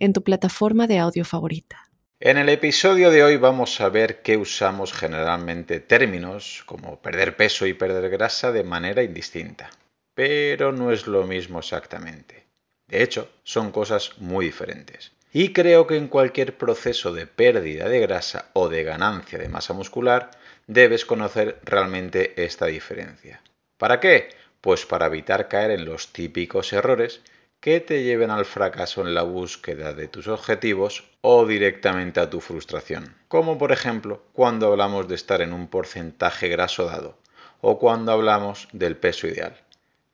[0.00, 1.88] en tu plataforma de audio favorita.
[2.18, 7.66] En el episodio de hoy vamos a ver que usamos generalmente términos como perder peso
[7.66, 9.70] y perder grasa de manera indistinta,
[10.14, 12.46] pero no es lo mismo exactamente.
[12.88, 15.12] De hecho, son cosas muy diferentes.
[15.32, 19.74] Y creo que en cualquier proceso de pérdida de grasa o de ganancia de masa
[19.74, 20.30] muscular
[20.66, 23.40] debes conocer realmente esta diferencia.
[23.78, 24.30] ¿Para qué?
[24.60, 27.22] Pues para evitar caer en los típicos errores
[27.60, 32.40] que te lleven al fracaso en la búsqueda de tus objetivos o directamente a tu
[32.40, 33.14] frustración.
[33.28, 37.18] Como por ejemplo cuando hablamos de estar en un porcentaje graso dado
[37.60, 39.60] o cuando hablamos del peso ideal.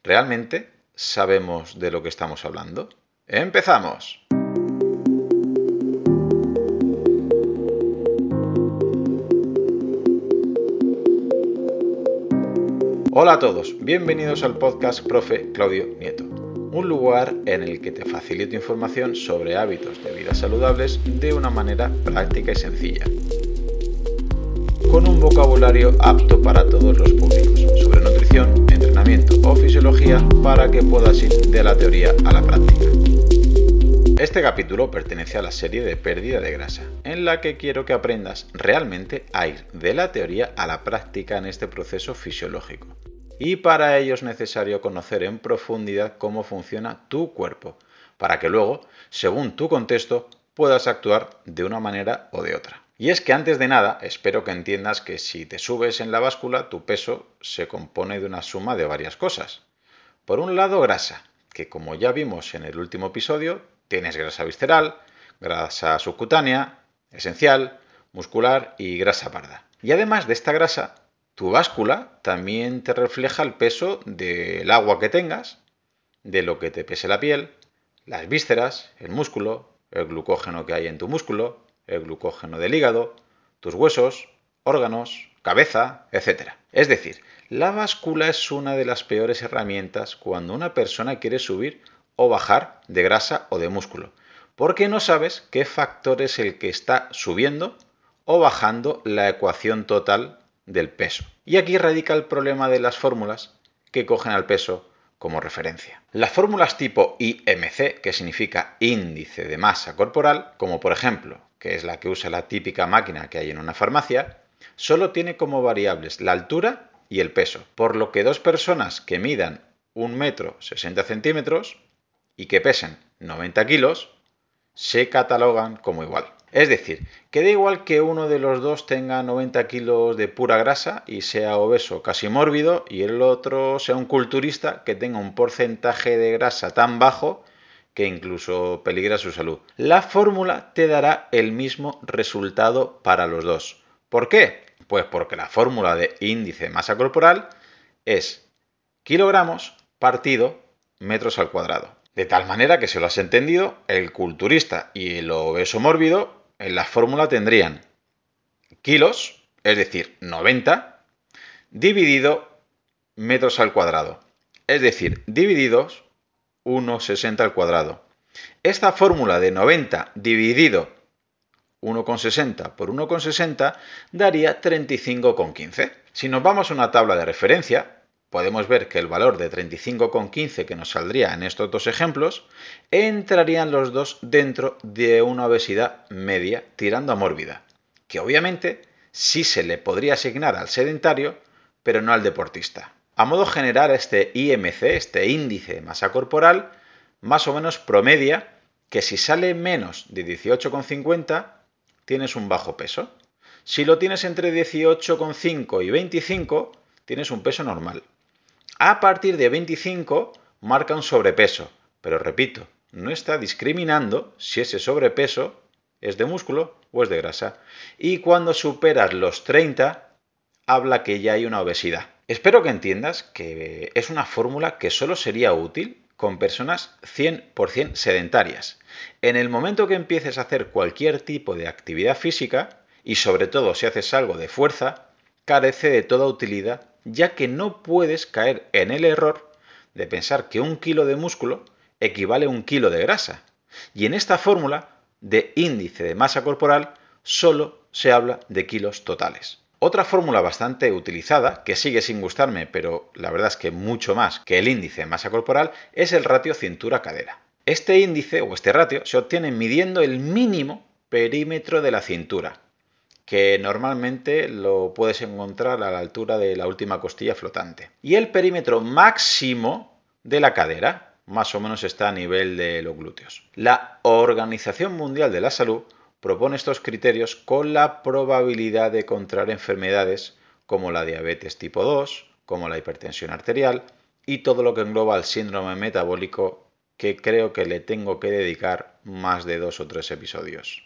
[0.03, 2.89] ¿Realmente sabemos de lo que estamos hablando?
[3.29, 4.21] ¡Empezamos!
[13.19, 16.46] Hola a todos, bienvenidos al podcast Profe Claudio Nieto
[16.77, 21.49] un lugar en el que te facilito información sobre hábitos de vida saludables de una
[21.49, 23.07] manera práctica y sencilla,
[24.91, 30.83] con un vocabulario apto para todos los públicos, sobre nutrición, entrenamiento o fisiología para que
[30.83, 32.85] puedas ir de la teoría a la práctica.
[34.19, 37.95] Este capítulo pertenece a la serie de pérdida de grasa, en la que quiero que
[37.95, 42.87] aprendas realmente a ir de la teoría a la práctica en este proceso fisiológico
[43.39, 47.77] y para ello es necesario conocer en profundidad cómo funciona tu cuerpo,
[48.17, 52.83] para que luego, según tu contexto, puedas actuar de una manera o de otra.
[52.99, 56.21] Y es que antes de nada, espero que entiendas que si te subes en la
[56.21, 59.63] báscula, tu peso se compone de una suma de varias cosas.
[60.25, 61.23] Por un lado, grasa,
[61.53, 64.97] que como ya vimos en el último episodio, tienes grasa visceral,
[65.41, 66.79] grasa subcutánea,
[67.11, 67.79] esencial,
[68.13, 69.65] muscular y grasa parda.
[69.83, 70.95] Y además de esta grasa,
[71.37, 75.59] tu báscula también te refleja el peso del agua que tengas,
[76.25, 77.51] de lo que te pese la piel,
[78.07, 83.15] las vísceras, el músculo, el glucógeno que hay en tu músculo, el glucógeno del hígado,
[83.61, 84.31] tus huesos,
[84.63, 86.53] órganos, cabeza, etc.
[86.73, 87.21] Es decir,
[87.51, 91.83] la báscula es una de las peores herramientas cuando una persona quiere subir
[92.17, 94.11] o bajar de grasa o de músculo,
[94.55, 97.77] porque no sabes qué factor es el que está subiendo
[98.25, 101.25] o bajando la ecuación total del peso.
[101.45, 103.55] Y aquí radica el problema de las fórmulas
[103.91, 104.89] que cogen al peso
[105.19, 106.03] como referencia.
[106.13, 111.85] Las fórmulas tipo IMC, que significa índice de masa corporal, como por ejemplo, que es
[111.85, 114.39] la que usa la típica máquina que hay en una farmacia,
[114.75, 119.19] solo tiene como variables la altura y el peso, por lo que dos personas que
[119.19, 119.63] midan
[119.95, 121.79] un metro 60 centímetros
[122.37, 124.11] y que pesen 90 kilos
[124.75, 126.36] se catalogan como igual.
[126.57, 130.57] Es decir, que da igual que uno de los dos tenga 90 kilos de pura
[130.57, 135.35] grasa y sea obeso casi mórbido y el otro sea un culturista que tenga un
[135.35, 137.45] porcentaje de grasa tan bajo
[137.93, 139.59] que incluso peligra su salud.
[139.77, 143.83] La fórmula te dará el mismo resultado para los dos.
[144.09, 144.65] ¿Por qué?
[144.87, 147.51] Pues porque la fórmula de índice de masa corporal
[148.07, 148.49] es
[149.03, 150.59] kilogramos partido
[151.01, 151.95] metros al cuadrado.
[152.15, 156.75] De tal manera que, si lo has entendido, el culturista y el obeso mórbido en
[156.75, 157.81] la fórmula tendrían
[158.83, 161.05] kilos, es decir, 90,
[161.71, 162.61] dividido
[163.17, 164.21] metros al cuadrado,
[164.67, 166.05] es decir, divididos
[166.65, 168.05] 1,60 al cuadrado.
[168.63, 170.95] Esta fórmula de 90 dividido
[171.81, 173.77] 1,60 por 1,60
[174.13, 175.93] daría 35,15.
[176.13, 177.96] Si nos vamos a una tabla de referencia,
[178.31, 182.45] podemos ver que el valor de 35,15 que nos saldría en estos dos ejemplos,
[182.91, 187.63] entrarían los dos dentro de una obesidad media tirando a mórbida,
[188.09, 191.39] que obviamente sí se le podría asignar al sedentario,
[191.83, 192.93] pero no al deportista.
[193.15, 196.73] A modo general, este IMC, este índice de masa corporal,
[197.23, 198.53] más o menos promedia
[198.91, 201.55] que si sale menos de 18,50,
[202.05, 203.11] tienes un bajo peso.
[203.65, 206.73] Si lo tienes entre 18,5 y 25,
[207.05, 208.03] tienes un peso normal.
[208.79, 211.71] A partir de 25 marca un sobrepeso,
[212.03, 215.59] pero repito, no está discriminando si ese sobrepeso
[216.03, 217.57] es de músculo o es de grasa.
[217.97, 220.15] Y cuando superas los 30,
[220.67, 222.11] habla que ya hay una obesidad.
[222.29, 228.79] Espero que entiendas que es una fórmula que solo sería útil con personas 100% sedentarias.
[229.23, 233.75] En el momento que empieces a hacer cualquier tipo de actividad física, y sobre todo
[233.75, 235.07] si haces algo de fuerza,
[235.47, 239.51] carece de toda utilidad, ya que no puedes caer en el error
[239.95, 241.65] de pensar que un kilo de músculo
[242.01, 243.43] equivale a un kilo de grasa.
[243.95, 244.89] Y en esta fórmula
[245.21, 249.61] de índice de masa corporal solo se habla de kilos totales.
[249.79, 254.41] Otra fórmula bastante utilizada, que sigue sin gustarme, pero la verdad es que mucho más
[254.41, 257.41] que el índice de masa corporal, es el ratio cintura-cadera.
[257.67, 262.61] Este índice o este ratio se obtiene midiendo el mínimo perímetro de la cintura,
[263.27, 267.91] que normalmente lo puedes encontrar a la altura de la última costilla flotante.
[268.01, 272.97] Y el perímetro máximo de la cadera, más o menos está a nivel de los
[272.97, 273.43] glúteos.
[273.55, 275.83] La Organización Mundial de la Salud
[276.21, 282.69] propone estos criterios con la probabilidad de contraer enfermedades como la diabetes tipo 2, como
[282.69, 283.83] la hipertensión arterial
[284.25, 288.99] y todo lo que engloba el síndrome metabólico que creo que le tengo que dedicar
[289.05, 290.83] más de dos o tres episodios.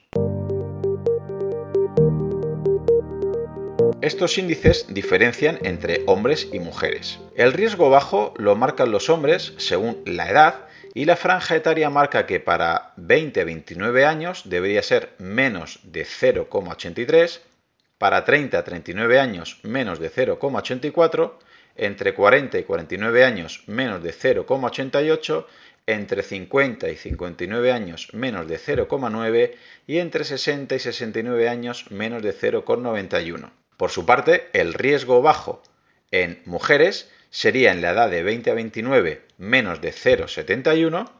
[4.03, 7.19] Estos índices diferencian entre hombres y mujeres.
[7.37, 12.25] El riesgo bajo lo marcan los hombres según la edad y la franja etaria marca
[12.25, 17.41] que para 20 a 29 años debería ser menos de 0,83,
[17.99, 21.33] para 30 a 39 años menos de 0,84,
[21.77, 25.45] entre 40 y 49 años menos de 0,88,
[25.87, 29.53] entre 50 y 59 años menos de 0,9
[29.87, 33.60] y entre 60 y 69 años menos de 0,91.
[33.81, 35.63] Por su parte, el riesgo bajo
[36.11, 41.11] en mujeres sería en la edad de 20 a 29 menos de 0,71,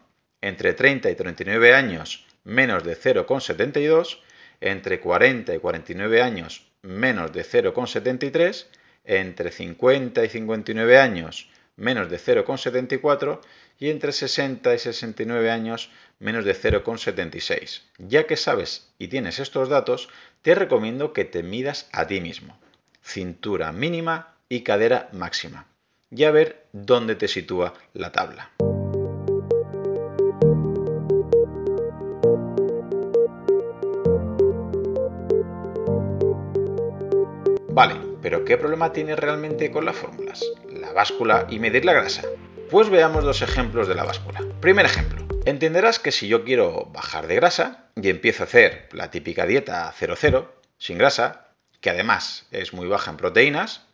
[0.43, 4.19] entre 30 y 39 años menos de 0,72,
[4.61, 8.67] entre 40 y 49 años menos de 0,73,
[9.05, 13.41] entre 50 y 59 años menos de 0,74
[13.81, 15.91] y entre 60 y 69 años
[16.21, 17.81] menos de 0,76.
[17.99, 20.11] Ya que sabes y tienes estos datos,
[20.43, 22.61] te recomiendo que te midas a ti mismo.
[23.03, 25.67] Cintura mínima y cadera máxima.
[26.11, 28.51] Y a ver dónde te sitúa la tabla.
[37.73, 40.45] Vale, pero ¿qué problema tiene realmente con las fórmulas?
[40.69, 42.25] La báscula y medir la grasa.
[42.71, 44.45] Pues veamos dos ejemplos de la báscula.
[44.61, 45.27] Primer ejemplo.
[45.45, 49.93] Entenderás que si yo quiero bajar de grasa y empiezo a hacer la típica dieta
[49.93, 50.47] 0-0,
[50.79, 51.49] sin grasa,
[51.81, 53.89] que además es muy baja en proteínas,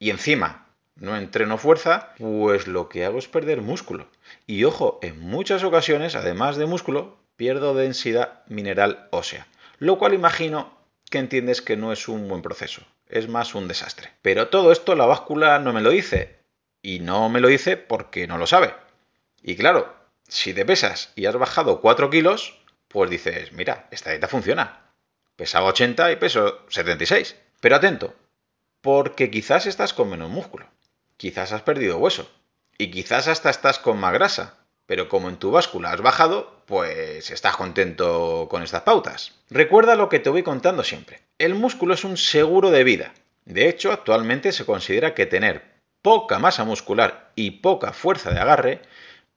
[0.00, 4.08] y encima no entreno fuerza, pues lo que hago es perder músculo.
[4.44, 9.46] Y ojo, en muchas ocasiones, además de músculo, pierdo densidad mineral ósea,
[9.78, 10.76] lo cual imagino
[11.10, 14.10] que entiendes que no es un buen proceso, es más un desastre.
[14.20, 16.35] Pero todo esto la báscula no me lo dice,
[16.86, 18.72] y no me lo dice porque no lo sabe.
[19.42, 19.92] Y claro,
[20.28, 24.82] si te pesas y has bajado 4 kilos, pues dices, mira, esta dieta funciona.
[25.34, 27.34] Pesaba 80 y peso 76.
[27.60, 28.14] Pero atento,
[28.82, 30.68] porque quizás estás con menos músculo,
[31.16, 32.30] quizás has perdido hueso,
[32.78, 34.54] y quizás hasta estás con más grasa,
[34.86, 39.32] pero como en tu báscula has bajado, pues estás contento con estas pautas.
[39.50, 41.20] Recuerda lo que te voy contando siempre.
[41.38, 43.12] El músculo es un seguro de vida.
[43.44, 45.75] De hecho, actualmente se considera que tener
[46.06, 48.80] poca masa muscular y poca fuerza de agarre,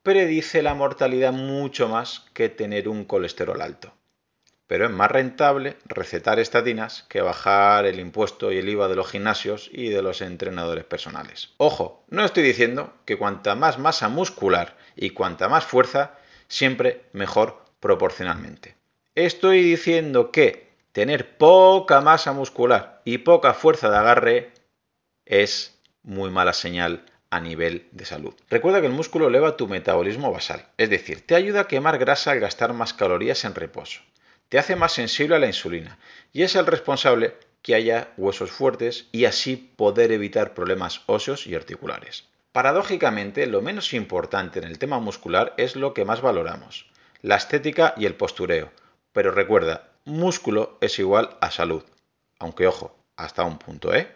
[0.04, 3.92] predice la mortalidad mucho más que tener un colesterol alto.
[4.68, 9.10] Pero es más rentable recetar estatinas que bajar el impuesto y el IVA de los
[9.10, 11.56] gimnasios y de los entrenadores personales.
[11.58, 17.66] Ojo, no estoy diciendo que cuanta más masa muscular y cuanta más fuerza, siempre mejor
[17.80, 18.76] proporcionalmente.
[19.16, 24.54] Estoy diciendo que tener poca masa muscular y poca fuerza de agarre
[25.26, 25.79] es
[26.10, 28.34] muy mala señal a nivel de salud.
[28.50, 32.32] Recuerda que el músculo eleva tu metabolismo basal, es decir, te ayuda a quemar grasa
[32.32, 34.02] al gastar más calorías en reposo,
[34.50, 36.00] te hace más sensible a la insulina
[36.34, 41.54] y es el responsable que haya huesos fuertes y así poder evitar problemas óseos y
[41.54, 42.26] articulares.
[42.52, 46.90] Paradójicamente, lo menos importante en el tema muscular es lo que más valoramos,
[47.22, 48.72] la estética y el postureo.
[49.14, 51.84] Pero recuerda, músculo es igual a salud.
[52.40, 54.08] Aunque ojo, hasta un punto, ¿eh?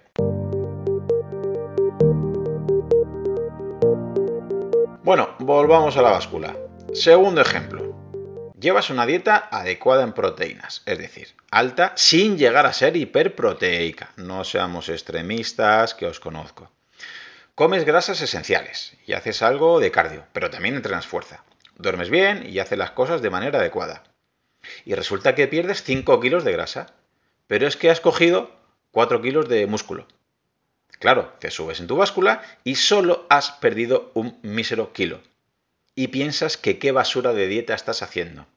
[5.04, 6.56] Bueno, volvamos a la báscula.
[6.94, 8.54] Segundo ejemplo.
[8.58, 14.14] Llevas una dieta adecuada en proteínas, es decir, alta sin llegar a ser hiperproteica.
[14.16, 16.72] No seamos extremistas, que os conozco.
[17.54, 21.44] Comes grasas esenciales y haces algo de cardio, pero también entrenas fuerza.
[21.76, 24.04] Duermes bien y haces las cosas de manera adecuada.
[24.86, 26.94] Y resulta que pierdes 5 kilos de grasa,
[27.48, 28.52] pero es que has cogido
[28.92, 30.08] 4 kilos de músculo.
[31.04, 35.20] Claro, te subes en tu báscula y solo has perdido un mísero kilo.
[35.96, 38.48] y piensas que qué basura de dieta estás haciendo.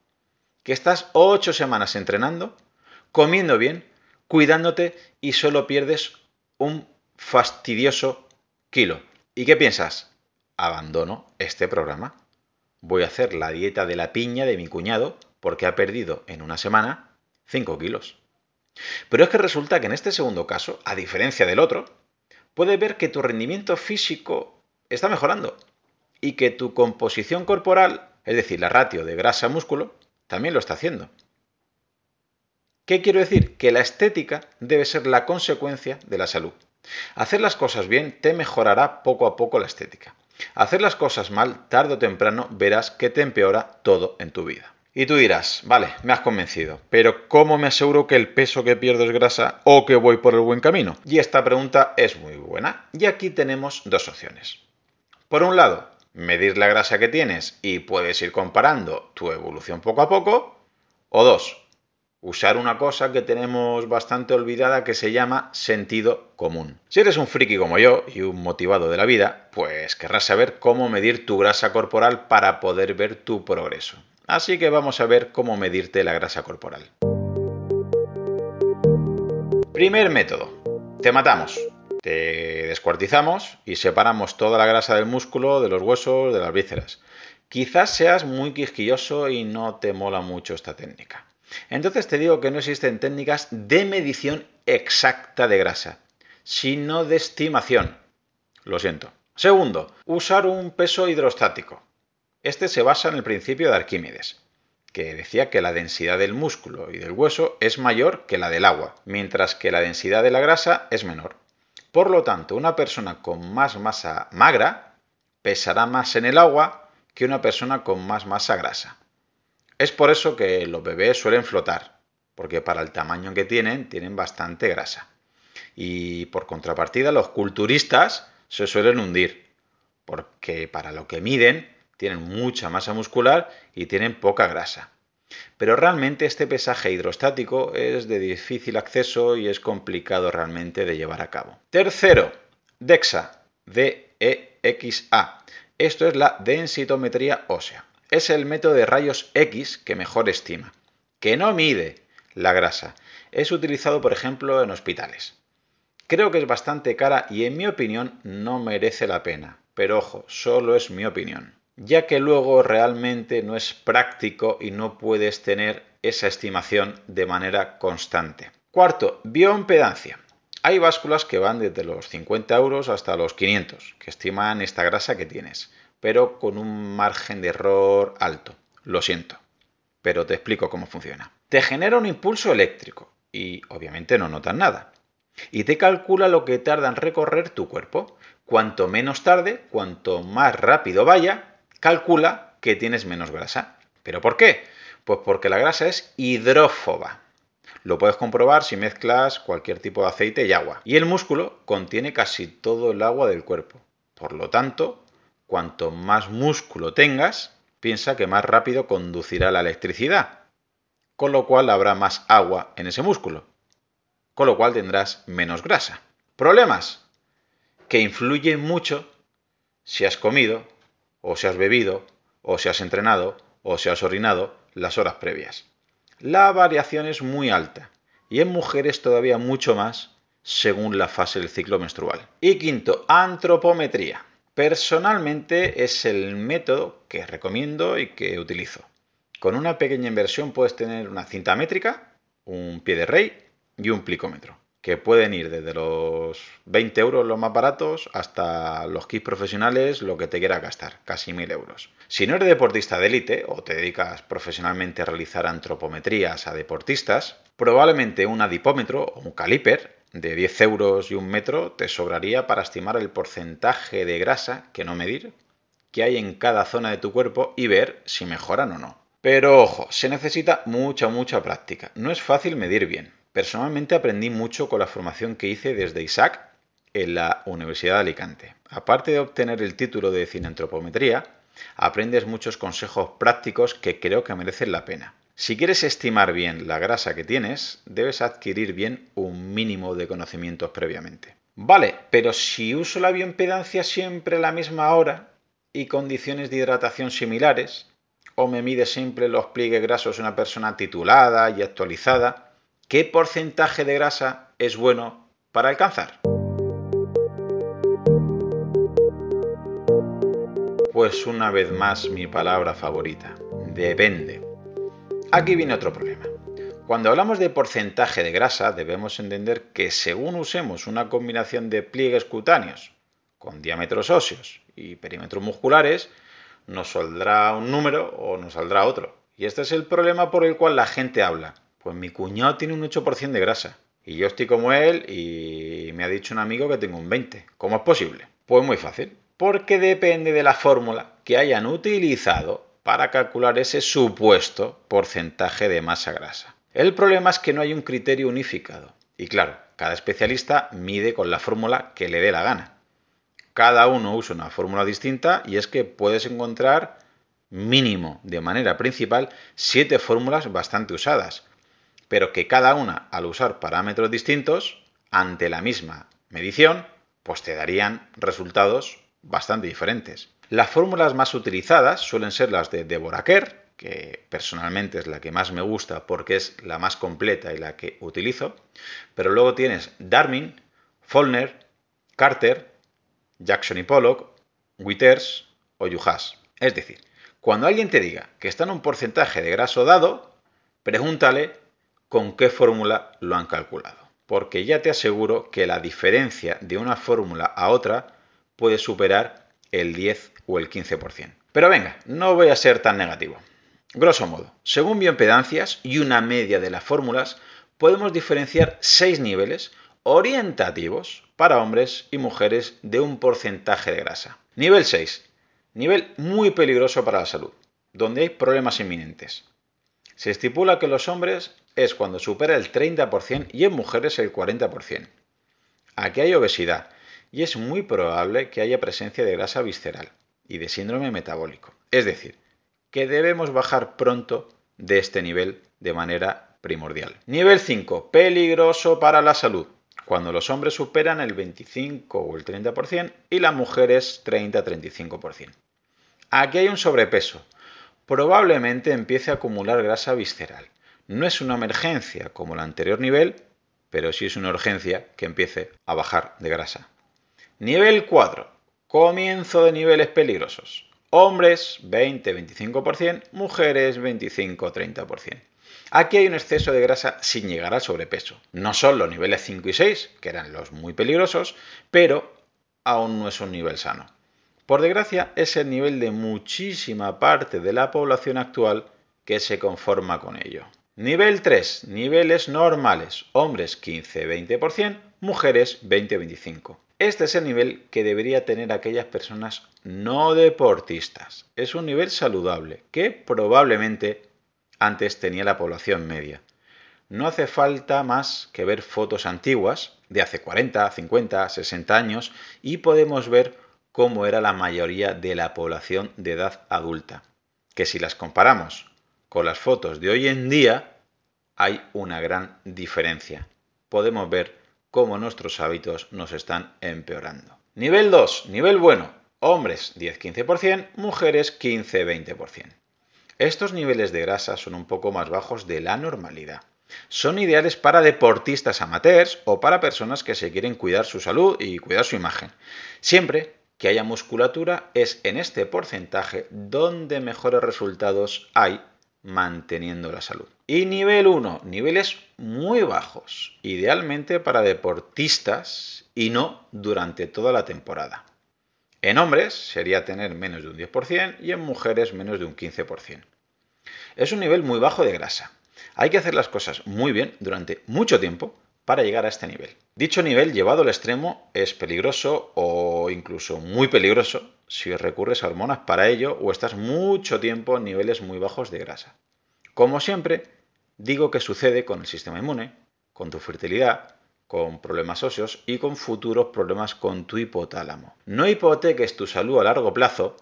[0.63, 2.55] Que estás ocho semanas entrenando,
[3.11, 3.83] comiendo bien,
[4.29, 6.13] cuidándote y solo pierdes
[6.57, 6.87] un
[7.17, 8.25] fastidioso
[8.69, 9.01] kilo.
[9.35, 10.09] ¿Y qué piensas?
[10.55, 12.15] Abandono este programa.
[12.79, 16.41] Voy a hacer la dieta de la piña de mi cuñado porque ha perdido en
[16.41, 17.09] una semana
[17.47, 18.15] 5 kilos.
[19.09, 22.06] Pero es que resulta que en este segundo caso, a diferencia del otro,
[22.57, 24.59] puedes ver que tu rendimiento físico
[24.89, 25.55] está mejorando
[26.19, 29.93] y que tu composición corporal, es decir, la ratio de grasa-músculo,
[30.25, 31.07] también lo está haciendo.
[32.85, 33.57] ¿Qué quiero decir?
[33.57, 36.51] Que la estética debe ser la consecuencia de la salud.
[37.13, 40.15] Hacer las cosas bien te mejorará poco a poco la estética.
[40.55, 44.73] Hacer las cosas mal, tarde o temprano verás que te empeora todo en tu vida.
[44.99, 48.75] Y tú dirás, vale, me has convencido, pero ¿cómo me aseguro que el peso que
[48.75, 50.97] pierdo es grasa o que voy por el buen camino?
[51.05, 52.89] Y esta pregunta es muy buena.
[52.93, 54.57] Y aquí tenemos dos opciones.
[55.29, 60.01] Por un lado, medir la grasa que tienes y puedes ir comparando tu evolución poco
[60.01, 60.57] a poco.
[61.09, 61.61] O dos,
[62.21, 66.79] usar una cosa que tenemos bastante olvidada que se llama sentido común.
[66.89, 70.57] Si eres un friki como yo y un motivado de la vida, pues querrás saber
[70.57, 73.97] cómo medir tu grasa corporal para poder ver tu progreso.
[74.27, 76.91] Así que vamos a ver cómo medirte la grasa corporal.
[79.71, 80.51] Primer método.
[81.01, 81.57] Te matamos.
[82.01, 87.01] Te descuartizamos y separamos toda la grasa del músculo, de los huesos, de las vísceras.
[87.47, 91.25] Quizás seas muy quisquilloso y no te mola mucho esta técnica.
[91.69, 95.99] Entonces te digo que no existen técnicas de medición exacta de grasa,
[96.43, 97.97] sino de estimación.
[98.65, 99.09] Lo siento.
[99.37, 101.86] Segundo, usar un peso hidrostático.
[102.43, 104.39] Este se basa en el principio de Arquímedes,
[104.93, 108.65] que decía que la densidad del músculo y del hueso es mayor que la del
[108.65, 111.35] agua, mientras que la densidad de la grasa es menor.
[111.91, 114.95] Por lo tanto, una persona con más masa magra
[115.41, 118.97] pesará más en el agua que una persona con más masa grasa.
[119.79, 121.99] Es por eso que los bebés suelen flotar,
[122.35, 125.09] porque para el tamaño que tienen, tienen bastante grasa.
[125.75, 129.47] Y por contrapartida, los culturistas se suelen hundir,
[130.05, 134.91] porque para lo que miden, tienen mucha masa muscular y tienen poca grasa.
[135.57, 141.21] Pero realmente este pesaje hidrostático es de difícil acceso y es complicado realmente de llevar
[141.21, 141.59] a cabo.
[141.69, 142.31] Tercero,
[142.79, 145.43] DEXA, D-E-X-A.
[145.77, 150.73] Esto es la densitometría ósea es el método de rayos X que mejor estima,
[151.19, 151.95] que no mide
[152.33, 152.95] la grasa.
[153.31, 155.35] Es utilizado, por ejemplo, en hospitales.
[156.07, 159.59] Creo que es bastante cara y en mi opinión no merece la pena.
[159.73, 161.53] Pero ojo, solo es mi opinión.
[161.77, 167.79] Ya que luego realmente no es práctico y no puedes tener esa estimación de manera
[167.79, 168.51] constante.
[168.71, 170.19] Cuarto, bioimpedancia.
[170.63, 175.15] Hay básculas que van desde los 50 euros hasta los 500, que estiman esta grasa
[175.15, 178.55] que tienes pero con un margen de error alto.
[178.83, 179.37] Lo siento,
[180.01, 181.31] pero te explico cómo funciona.
[181.49, 184.93] Te genera un impulso eléctrico y obviamente no notas nada.
[185.51, 188.17] Y te calcula lo que tarda en recorrer tu cuerpo.
[188.45, 193.77] Cuanto menos tarde, cuanto más rápido vaya, calcula que tienes menos grasa.
[194.03, 194.63] ¿Pero por qué?
[195.03, 197.21] Pues porque la grasa es hidrófoba.
[197.83, 200.81] Lo puedes comprobar si mezclas cualquier tipo de aceite y agua.
[200.83, 203.79] Y el músculo contiene casi todo el agua del cuerpo.
[204.13, 205.03] Por lo tanto,
[205.45, 210.39] cuanto más músculo tengas, piensa que más rápido conducirá la electricidad,
[211.15, 213.45] con lo cual habrá más agua en ese músculo,
[214.33, 216.01] con lo cual tendrás menos grasa.
[216.35, 217.05] Problemas
[217.87, 219.09] que influyen mucho
[219.83, 220.67] si has comido,
[221.29, 222.05] o si has bebido,
[222.41, 225.65] o si has entrenado, o si has orinado las horas previas.
[226.19, 227.91] La variación es muy alta
[228.29, 232.21] y en mujeres todavía mucho más según la fase del ciclo menstrual.
[232.39, 234.23] Y quinto, antropometría.
[234.53, 238.85] Personalmente es el método que recomiendo y que utilizo.
[239.41, 242.13] Con una pequeña inversión puedes tener una cinta métrica,
[242.45, 243.37] un pie de rey
[243.75, 249.05] y un plicómetro, que pueden ir desde los 20 euros los más baratos hasta los
[249.05, 251.89] kits profesionales, lo que te quiera gastar, casi 1000 euros.
[252.07, 257.35] Si no eres deportista de élite o te dedicas profesionalmente a realizar antropometrías a deportistas,
[257.57, 262.61] probablemente un adipómetro o un caliper de 10 euros y un metro te sobraría para
[262.61, 265.33] estimar el porcentaje de grasa, que no medir,
[265.91, 268.97] que hay en cada zona de tu cuerpo y ver si mejoran o no.
[269.19, 271.91] Pero ojo, se necesita mucha, mucha práctica.
[271.95, 273.11] No es fácil medir bien.
[273.37, 276.39] Personalmente aprendí mucho con la formación que hice desde Isaac
[276.91, 278.55] en la Universidad de Alicante.
[278.67, 281.23] Aparte de obtener el título de cineantropometría,
[281.75, 285.13] aprendes muchos consejos prácticos que creo que merecen la pena.
[285.35, 290.71] Si quieres estimar bien la grasa que tienes, debes adquirir bien un mínimo de conocimientos
[290.71, 291.35] previamente.
[291.53, 295.29] Vale, pero si uso la bioimpedancia siempre a la misma hora
[295.73, 297.85] y condiciones de hidratación similares,
[298.33, 302.46] o me mide siempre los pliegues grasos una persona titulada y actualizada,
[302.87, 306.21] ¿qué porcentaje de grasa es bueno para alcanzar?
[310.93, 313.35] Pues una vez más mi palabra favorita,
[313.67, 314.41] depende.
[315.31, 316.25] Aquí viene otro problema.
[316.87, 322.23] Cuando hablamos de porcentaje de grasa debemos entender que según usemos una combinación de pliegues
[322.23, 322.93] cutáneos
[323.37, 326.09] con diámetros óseos y perímetros musculares,
[326.67, 329.13] nos saldrá un número o nos saldrá otro.
[329.35, 331.53] Y este es el problema por el cual la gente habla.
[331.79, 333.77] Pues mi cuñado tiene un 8% de grasa.
[334.03, 337.45] Y yo estoy como él y me ha dicho un amigo que tengo un 20.
[337.57, 338.27] ¿Cómo es posible?
[338.45, 344.79] Pues muy fácil porque depende de la fórmula que hayan utilizado para calcular ese supuesto
[344.87, 346.55] porcentaje de masa grasa.
[346.73, 348.93] El problema es que no hay un criterio unificado.
[349.15, 352.77] Y claro, cada especialista mide con la fórmula que le dé la gana.
[353.53, 356.99] Cada uno usa una fórmula distinta y es que puedes encontrar
[357.49, 361.45] mínimo de manera principal siete fórmulas bastante usadas,
[362.07, 366.85] pero que cada una al usar parámetros distintos ante la misma medición,
[367.23, 370.29] pues te darían resultados bastante diferentes.
[370.49, 375.31] Las fórmulas más utilizadas suelen ser las de Deborah Kerr, que personalmente es la que
[375.31, 378.55] más me gusta porque es la más completa y la que utilizo,
[379.13, 380.59] pero luego tienes Darmin,
[381.01, 381.67] Follner,
[382.15, 382.73] Carter,
[383.39, 384.31] Jackson y Pollock,
[384.79, 385.47] Withers
[385.77, 386.37] o Yuhas.
[386.59, 386.99] Es decir,
[387.39, 390.33] cuando alguien te diga que está en un porcentaje de graso dado,
[390.81, 391.55] pregúntale
[392.09, 393.97] con qué fórmula lo han calculado.
[394.25, 398.07] Porque ya te aseguro que la diferencia de una fórmula a otra
[398.55, 401.33] puede superar el 10 o el 15%.
[401.51, 403.37] Pero venga, no voy a ser tan negativo.
[403.93, 407.37] Grosso modo, según bioimpedancias y una media de las fórmulas,
[407.77, 409.71] podemos diferenciar seis niveles
[410.03, 414.37] orientativos para hombres y mujeres de un porcentaje de grasa.
[414.55, 415.25] Nivel 6.
[415.73, 417.51] Nivel muy peligroso para la salud,
[417.93, 419.45] donde hay problemas inminentes.
[420.15, 425.07] Se estipula que los hombres es cuando supera el 30% y en mujeres el 40%.
[425.95, 426.89] Aquí hay obesidad,
[427.31, 430.11] y es muy probable que haya presencia de grasa visceral
[430.47, 431.73] y de síndrome metabólico.
[431.91, 432.35] Es decir,
[432.91, 437.15] que debemos bajar pronto de este nivel de manera primordial.
[437.25, 438.11] Nivel 5.
[438.11, 439.67] Peligroso para la salud.
[440.05, 445.51] Cuando los hombres superan el 25 o el 30% y las mujeres 30-35%.
[446.29, 447.45] Aquí hay un sobrepeso.
[448.05, 450.65] Probablemente empiece a acumular grasa visceral.
[451.07, 453.35] No es una emergencia como el anterior nivel,
[453.89, 456.89] pero sí es una urgencia que empiece a bajar de grasa.
[457.59, 458.51] Nivel 4.
[458.87, 460.85] Comienzo de niveles peligrosos.
[461.09, 465.41] Hombres 20-25%, mujeres 25-30%.
[465.91, 468.41] Aquí hay un exceso de grasa sin llegar al sobrepeso.
[468.51, 471.55] No son los niveles 5 y 6, que eran los muy peligrosos,
[471.89, 472.35] pero
[472.83, 474.07] aún no es un nivel sano.
[474.65, 478.87] Por desgracia, es el nivel de muchísima parte de la población actual
[479.23, 480.65] que se conforma con ello.
[480.99, 481.89] Nivel 3.
[481.89, 483.25] Niveles normales.
[483.31, 486.75] Hombres 15-20%, mujeres 20-25%.
[486.97, 491.45] Este es el nivel que debería tener aquellas personas no deportistas.
[491.55, 494.27] Es un nivel saludable que probablemente
[494.79, 496.41] antes tenía la población media.
[497.09, 502.31] No hace falta más que ver fotos antiguas de hace 40, 50, 60 años
[502.63, 503.55] y podemos ver
[503.91, 507.21] cómo era la mayoría de la población de edad adulta.
[507.75, 508.87] Que si las comparamos
[509.37, 510.97] con las fotos de hoy en día,
[511.55, 513.47] hay una gran diferencia.
[513.87, 514.57] Podemos ver
[514.89, 517.55] cómo nuestros hábitos nos están empeorando.
[517.75, 519.13] Nivel 2, nivel bueno.
[519.37, 522.65] Hombres 10-15%, mujeres 15-20%.
[523.37, 526.63] Estos niveles de grasa son un poco más bajos de la normalidad.
[527.07, 531.77] Son ideales para deportistas amateurs o para personas que se quieren cuidar su salud y
[531.77, 532.49] cuidar su imagen.
[533.01, 538.81] Siempre que haya musculatura es en este porcentaje donde mejores resultados hay
[539.23, 540.47] manteniendo la salud.
[540.67, 548.25] Y nivel 1, niveles muy bajos, idealmente para deportistas y no durante toda la temporada.
[549.01, 553.21] En hombres sería tener menos de un 10% y en mujeres menos de un 15%.
[554.15, 555.51] Es un nivel muy bajo de grasa.
[555.95, 559.75] Hay que hacer las cosas muy bien durante mucho tiempo para llegar a este nivel.
[559.95, 565.79] Dicho nivel llevado al extremo es peligroso o incluso muy peligroso si recurres a hormonas
[565.79, 569.15] para ello o estás mucho tiempo en niveles muy bajos de grasa.
[569.73, 570.43] Como siempre,
[570.97, 572.73] digo que sucede con el sistema inmune,
[573.13, 574.15] con tu fertilidad,
[574.47, 578.15] con problemas óseos y con futuros problemas con tu hipotálamo.
[578.25, 580.37] No hipoteques tu salud a largo plazo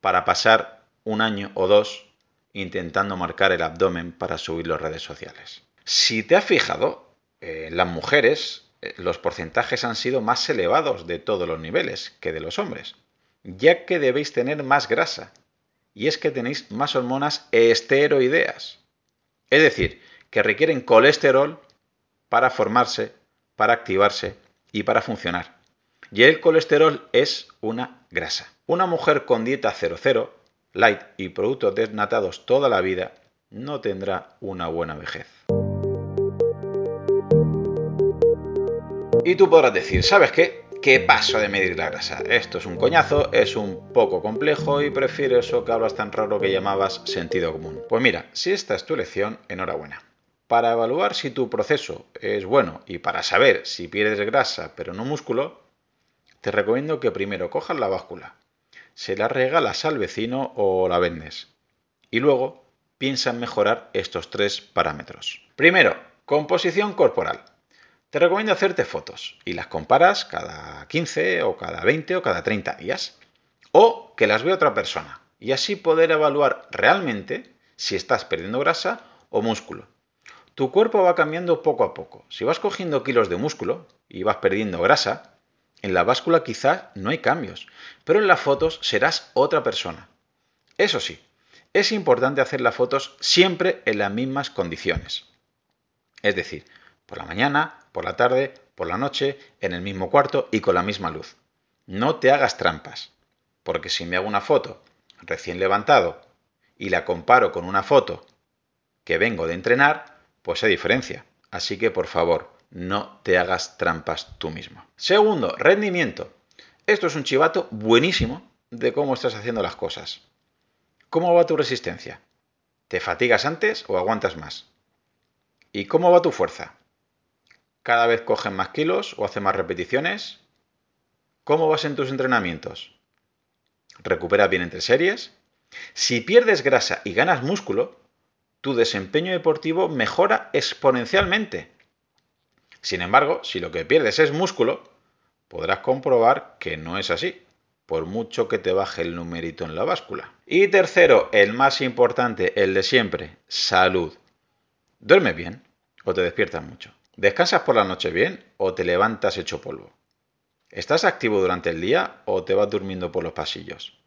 [0.00, 2.08] para pasar un año o dos
[2.52, 5.62] intentando marcar el abdomen para subir las redes sociales.
[5.84, 11.18] Si te has fijado, en las mujeres eh, los porcentajes han sido más elevados de
[11.18, 12.96] todos los niveles que de los hombres.
[13.44, 15.32] Ya que debéis tener más grasa.
[15.94, 18.78] Y es que tenéis más hormonas esteroideas.
[19.50, 20.00] Es decir,
[20.30, 21.60] que requieren colesterol
[22.28, 23.12] para formarse,
[23.56, 24.34] para activarse
[24.72, 25.54] y para funcionar.
[26.10, 28.50] Y el colesterol es una grasa.
[28.66, 30.34] Una mujer con dieta 00,
[30.72, 33.12] light y productos desnatados toda la vida
[33.50, 35.26] no tendrá una buena vejez.
[39.24, 40.61] Y tú podrás decir, ¿sabes qué?
[40.82, 42.24] ¿Qué paso de medir la grasa?
[42.28, 46.40] Esto es un coñazo, es un poco complejo y prefiero eso que hablas tan raro
[46.40, 47.82] que llamabas sentido común.
[47.88, 50.02] Pues mira, si esta es tu lección, enhorabuena.
[50.48, 55.04] Para evaluar si tu proceso es bueno y para saber si pierdes grasa pero no
[55.04, 55.62] músculo,
[56.40, 58.34] te recomiendo que primero cojas la báscula,
[58.94, 61.54] se la regalas al vecino o la vendes.
[62.10, 62.64] Y luego
[62.98, 65.46] piensa en mejorar estos tres parámetros.
[65.54, 67.51] Primero, composición corporal.
[68.12, 72.74] Te recomiendo hacerte fotos y las comparas cada 15 o cada 20 o cada 30
[72.74, 73.16] días.
[73.70, 79.00] O que las vea otra persona y así poder evaluar realmente si estás perdiendo grasa
[79.30, 79.86] o músculo.
[80.54, 82.26] Tu cuerpo va cambiando poco a poco.
[82.28, 85.38] Si vas cogiendo kilos de músculo y vas perdiendo grasa,
[85.80, 87.66] en la báscula quizás no hay cambios,
[88.04, 90.10] pero en las fotos serás otra persona.
[90.76, 91.18] Eso sí,
[91.72, 95.24] es importante hacer las fotos siempre en las mismas condiciones.
[96.20, 96.66] Es decir,
[97.12, 100.74] por la mañana, por la tarde, por la noche, en el mismo cuarto y con
[100.74, 101.36] la misma luz.
[101.84, 103.12] No te hagas trampas,
[103.62, 104.82] porque si me hago una foto
[105.20, 106.22] recién levantado
[106.78, 108.24] y la comparo con una foto
[109.04, 111.26] que vengo de entrenar, pues hay diferencia.
[111.50, 114.82] Así que por favor, no te hagas trampas tú mismo.
[114.96, 116.32] Segundo, rendimiento.
[116.86, 120.22] Esto es un chivato buenísimo de cómo estás haciendo las cosas.
[121.10, 122.22] ¿Cómo va tu resistencia?
[122.88, 124.70] ¿Te fatigas antes o aguantas más?
[125.72, 126.76] ¿Y cómo va tu fuerza?
[127.82, 130.40] Cada vez cogen más kilos o hacen más repeticiones.
[131.44, 132.94] ¿Cómo vas en tus entrenamientos?
[134.02, 135.32] ¿Recuperas bien entre series?
[135.94, 137.98] Si pierdes grasa y ganas músculo,
[138.60, 141.72] tu desempeño deportivo mejora exponencialmente.
[142.80, 144.84] Sin embargo, si lo que pierdes es músculo,
[145.48, 147.42] podrás comprobar que no es así,
[147.86, 150.32] por mucho que te baje el numerito en la báscula.
[150.46, 154.14] Y tercero, el más importante, el de siempre, salud.
[155.00, 155.62] ¿Duerme bien
[156.04, 156.92] o te despiertas mucho?
[157.16, 159.92] ¿Descansas por la noche bien o te levantas hecho polvo?
[160.70, 163.98] ¿Estás activo durante el día o te vas durmiendo por los pasillos?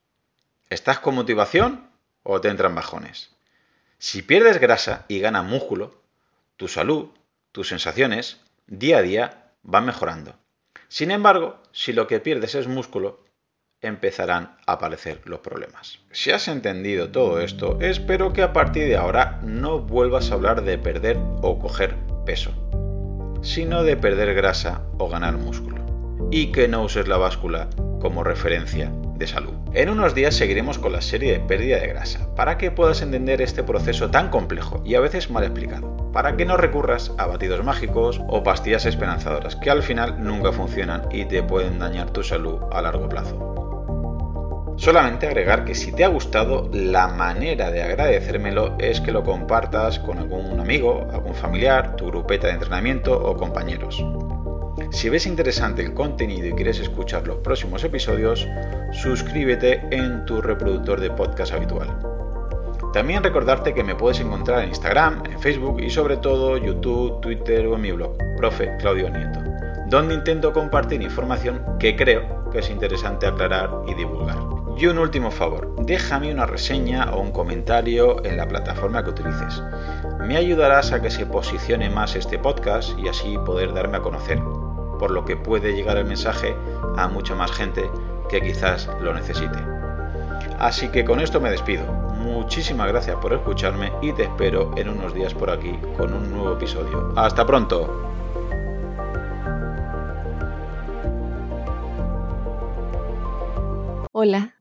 [0.71, 1.87] ¿Estás con motivación
[2.23, 3.29] o te entran bajones?
[3.99, 6.01] Si pierdes grasa y ganas músculo,
[6.57, 7.09] tu salud,
[7.51, 10.35] tus sensaciones, día a día van mejorando.
[10.87, 13.23] Sin embargo, si lo que pierdes es músculo,
[13.81, 15.99] empezarán a aparecer los problemas.
[16.11, 20.63] Si has entendido todo esto, espero que a partir de ahora no vuelvas a hablar
[20.63, 22.64] de perder o coger peso
[23.41, 25.77] sino de perder grasa o ganar músculo.
[26.31, 27.69] Y que no uses la báscula
[27.99, 29.53] como referencia de salud.
[29.73, 33.41] En unos días seguiremos con la serie de pérdida de grasa, para que puedas entender
[33.41, 37.63] este proceso tan complejo y a veces mal explicado, para que no recurras a batidos
[37.63, 42.59] mágicos o pastillas esperanzadoras que al final nunca funcionan y te pueden dañar tu salud
[42.71, 43.64] a largo plazo.
[44.77, 49.99] Solamente agregar que si te ha gustado, la manera de agradecérmelo es que lo compartas
[49.99, 54.03] con algún amigo, algún familiar, tu grupeta de entrenamiento o compañeros.
[54.91, 58.47] Si ves interesante el contenido y quieres escuchar los próximos episodios,
[58.91, 61.97] suscríbete en tu reproductor de podcast habitual.
[62.91, 67.65] También recordarte que me puedes encontrar en Instagram, en Facebook y sobre todo YouTube, Twitter
[67.67, 69.39] o en mi blog, profe Claudio Nieto,
[69.87, 74.54] donde intento compartir información que creo que es interesante aclarar y divulgar.
[74.77, 79.63] Y un último favor, déjame una reseña o un comentario en la plataforma que utilices.
[80.19, 84.37] Me ayudarás a que se posicione más este podcast y así poder darme a conocer,
[84.99, 86.53] por lo que puede llegar el mensaje
[86.97, 87.89] a mucha más gente
[88.29, 89.57] que quizás lo necesite.
[90.59, 91.85] Así que con esto me despido.
[92.19, 96.53] Muchísimas gracias por escucharme y te espero en unos días por aquí con un nuevo
[96.53, 97.13] episodio.
[97.15, 98.01] Hasta pronto.
[104.11, 104.54] Hola,